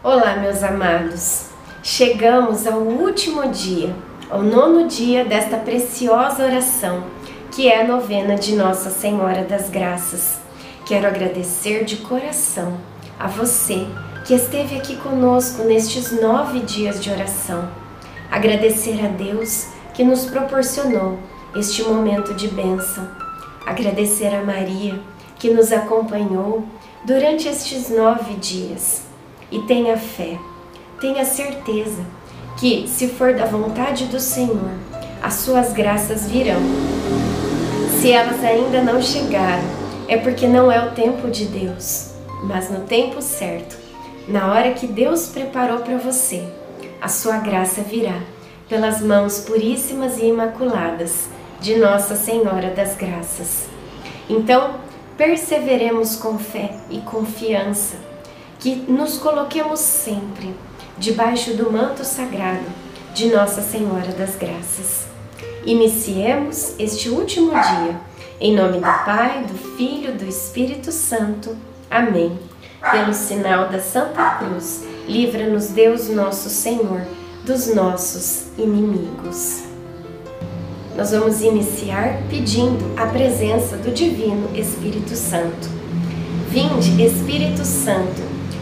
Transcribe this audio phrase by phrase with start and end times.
[0.00, 1.46] Olá, meus amados.
[1.82, 3.92] Chegamos ao último dia,
[4.30, 7.02] ao nono dia desta preciosa oração,
[7.50, 10.38] que é a novena de Nossa Senhora das Graças.
[10.86, 12.78] Quero agradecer de coração
[13.18, 13.88] a você
[14.24, 17.68] que esteve aqui conosco nestes nove dias de oração.
[18.30, 21.18] Agradecer a Deus que nos proporcionou
[21.56, 23.04] este momento de bênção.
[23.66, 25.00] Agradecer a Maria
[25.40, 26.64] que nos acompanhou
[27.04, 29.07] durante estes nove dias.
[29.50, 30.38] E tenha fé,
[31.00, 32.02] tenha certeza
[32.58, 34.70] que, se for da vontade do Senhor,
[35.22, 36.60] as suas graças virão.
[38.00, 39.64] Se elas ainda não chegaram,
[40.06, 42.10] é porque não é o tempo de Deus,
[42.44, 43.76] mas no tempo certo,
[44.28, 46.46] na hora que Deus preparou para você,
[47.00, 48.20] a sua graça virá
[48.68, 51.28] pelas mãos puríssimas e imaculadas
[51.60, 53.66] de Nossa Senhora das Graças.
[54.28, 54.74] Então,
[55.16, 57.96] perseveremos com fé e confiança,
[58.58, 60.54] que nos coloquemos sempre
[60.96, 62.64] debaixo do manto sagrado
[63.14, 65.06] de Nossa Senhora das Graças.
[65.64, 68.00] Iniciemos este último dia,
[68.40, 71.56] em nome do Pai, do Filho, do Espírito Santo.
[71.90, 72.38] Amém.
[72.90, 77.02] Pelo sinal da Santa Cruz, livra-nos Deus nosso Senhor
[77.44, 79.64] dos nossos inimigos.
[80.96, 85.68] Nós vamos iniciar pedindo a presença do Divino Espírito Santo.
[86.50, 88.27] Vinde, Espírito Santo,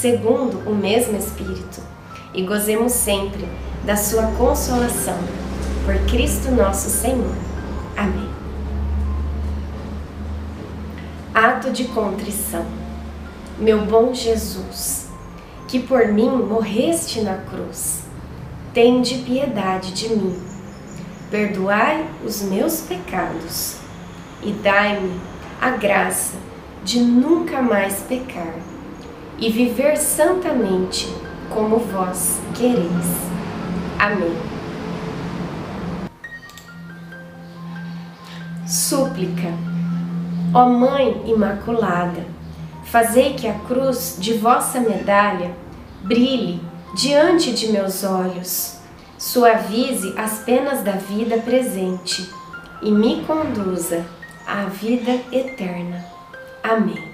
[0.00, 1.80] segundo o mesmo Espírito,
[2.32, 3.48] e gozemos sempre
[3.84, 5.18] da sua consolação.
[5.84, 7.34] Por Cristo nosso Senhor.
[7.96, 8.28] Amém.
[11.34, 12.64] Ato de contrição.
[13.58, 15.08] Meu bom Jesus,
[15.68, 18.02] que por mim morreste na cruz,
[18.72, 20.54] tende piedade de mim
[21.34, 23.78] perdoai os meus pecados
[24.40, 25.20] e dai-me
[25.60, 26.36] a graça
[26.84, 28.54] de nunca mais pecar
[29.38, 31.08] e viver santamente
[31.50, 33.24] como vós quereis.
[33.98, 34.36] Amém.
[38.66, 39.52] Súplica.
[40.52, 42.24] Ó Mãe Imaculada,
[42.84, 45.52] fazei que a cruz de vossa medalha
[46.02, 46.60] brilhe
[46.94, 48.78] diante de meus olhos
[49.18, 52.30] suavize as penas da vida presente
[52.82, 54.04] e me conduza
[54.46, 56.04] à vida eterna.
[56.62, 57.13] Amém.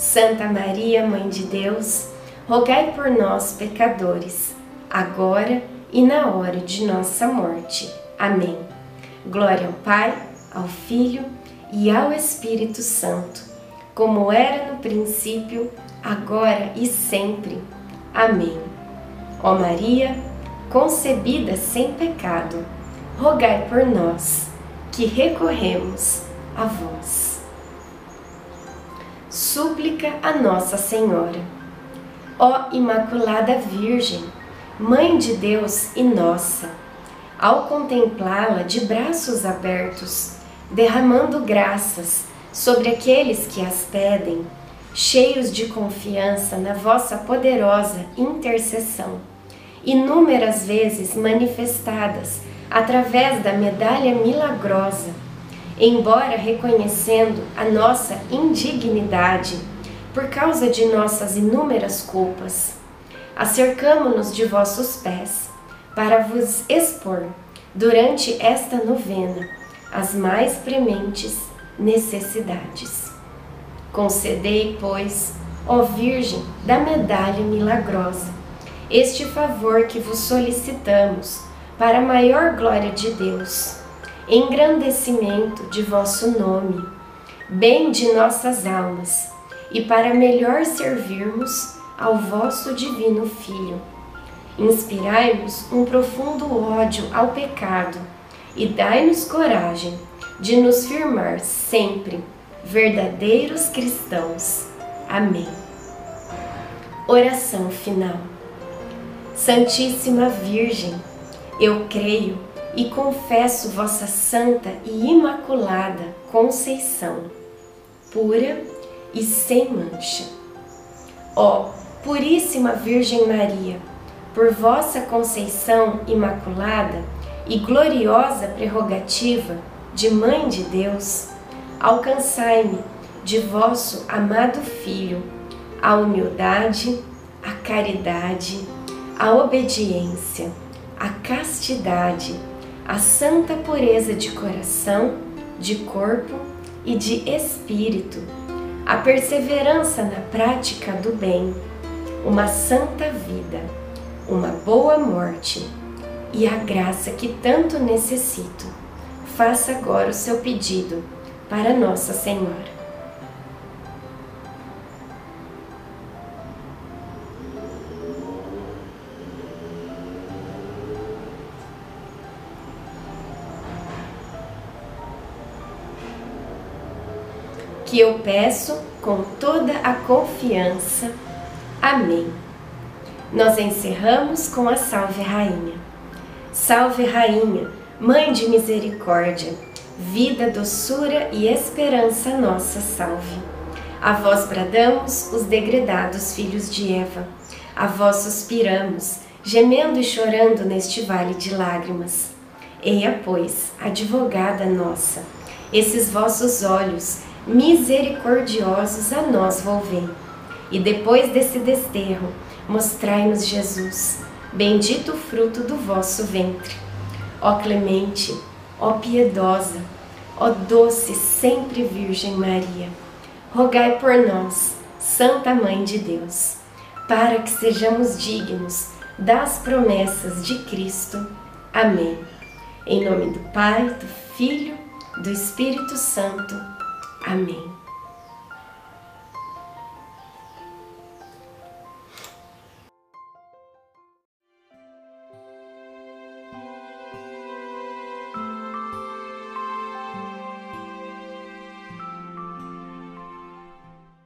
[0.00, 2.08] Santa Maria, Mãe de Deus,
[2.48, 4.54] rogai por nós, pecadores,
[4.88, 7.92] agora e na hora de nossa morte.
[8.18, 8.56] Amém.
[9.26, 10.14] Glória ao Pai,
[10.54, 11.26] ao Filho
[11.70, 13.42] e ao Espírito Santo,
[13.94, 15.70] como era no princípio,
[16.02, 17.62] agora e sempre.
[18.14, 18.58] Amém.
[19.42, 20.16] Ó Maria,
[20.70, 22.64] concebida sem pecado,
[23.18, 24.48] rogai por nós,
[24.90, 26.22] que recorremos
[26.56, 27.29] a vós.
[29.52, 31.40] Súplica a Nossa Senhora.
[32.38, 34.22] Ó Imaculada Virgem,
[34.78, 36.70] Mãe de Deus e nossa,
[37.36, 40.36] ao contemplá-la de braços abertos,
[40.70, 44.46] derramando graças sobre aqueles que as pedem,
[44.94, 49.18] cheios de confiança na vossa poderosa intercessão,
[49.84, 55.10] inúmeras vezes manifestadas através da medalha milagrosa,
[55.80, 59.58] embora reconhecendo a nossa indignidade,
[60.12, 62.74] por causa de nossas inúmeras culpas.
[63.34, 65.48] Acercamo-nos de vossos pés,
[65.96, 67.26] para vos expor,
[67.74, 69.48] durante esta novena,
[69.90, 71.38] as mais prementes
[71.78, 73.10] necessidades.
[73.92, 75.32] Concedei, pois,
[75.66, 78.28] ó Virgem da medalha milagrosa,
[78.90, 81.40] este favor que vos solicitamos
[81.78, 83.79] para a maior glória de Deus,
[84.30, 86.86] engrandecimento de vosso nome,
[87.48, 89.28] bem de nossas almas,
[89.72, 93.80] e para melhor servirmos ao vosso divino Filho.
[94.56, 97.98] Inspirai-nos um profundo ódio ao pecado
[98.54, 99.98] e dai-nos coragem
[100.38, 102.22] de nos firmar sempre
[102.62, 104.68] verdadeiros cristãos.
[105.08, 105.48] Amém.
[107.08, 108.18] Oração final.
[109.34, 110.94] Santíssima Virgem,
[111.60, 112.38] eu creio
[112.74, 117.24] e confesso vossa santa e imaculada Conceição,
[118.12, 118.62] pura
[119.12, 120.24] e sem mancha.
[121.34, 121.70] Ó
[122.04, 123.76] Puríssima Virgem Maria,
[124.32, 127.04] por vossa Conceição imaculada
[127.46, 129.58] e gloriosa prerrogativa
[129.94, 131.28] de Mãe de Deus,
[131.78, 132.78] alcançai-me
[133.24, 135.22] de vosso amado Filho
[135.82, 137.02] a humildade,
[137.42, 138.60] a caridade,
[139.18, 140.50] a obediência,
[140.98, 142.38] a castidade,
[142.90, 145.18] a santa pureza de coração,
[145.60, 146.34] de corpo
[146.84, 148.18] e de espírito,
[148.84, 151.54] a perseverança na prática do bem,
[152.26, 153.60] uma santa vida,
[154.28, 155.64] uma boa morte
[156.32, 158.66] e a graça que tanto necessito.
[159.36, 161.00] Faça agora o seu pedido
[161.48, 162.79] para Nossa Senhora.
[177.90, 181.10] Que eu peço com toda a confiança.
[181.82, 182.32] Amém.
[183.32, 185.74] Nós encerramos com a Salve Rainha.
[186.52, 187.68] Salve Rainha,
[188.00, 189.52] Mãe de Misericórdia,
[189.98, 193.40] vida, doçura e esperança nossa salve.
[194.00, 197.26] A vós bradamos os degredados filhos de Eva,
[197.74, 202.30] a vós suspiramos, gemendo e chorando neste vale de lágrimas.
[202.82, 205.22] Eia, pois, advogada nossa,
[205.72, 210.08] esses vossos olhos misericordiosos a nós volvei.
[210.70, 212.32] E depois desse desterro,
[212.68, 214.20] mostrai-nos Jesus,
[214.52, 216.74] bendito o fruto do vosso ventre.
[217.40, 218.34] Ó clemente,
[218.78, 219.80] ó piedosa,
[220.38, 222.88] ó doce sempre Virgem Maria,
[223.52, 226.56] rogai por nós, Santa Mãe de Deus,
[227.08, 231.26] para que sejamos dignos das promessas de Cristo.
[231.72, 232.18] Amém.
[232.86, 234.06] Em nome do Pai, do
[234.36, 234.74] Filho,
[235.22, 236.79] do Espírito Santo.
[237.22, 237.69] Amém.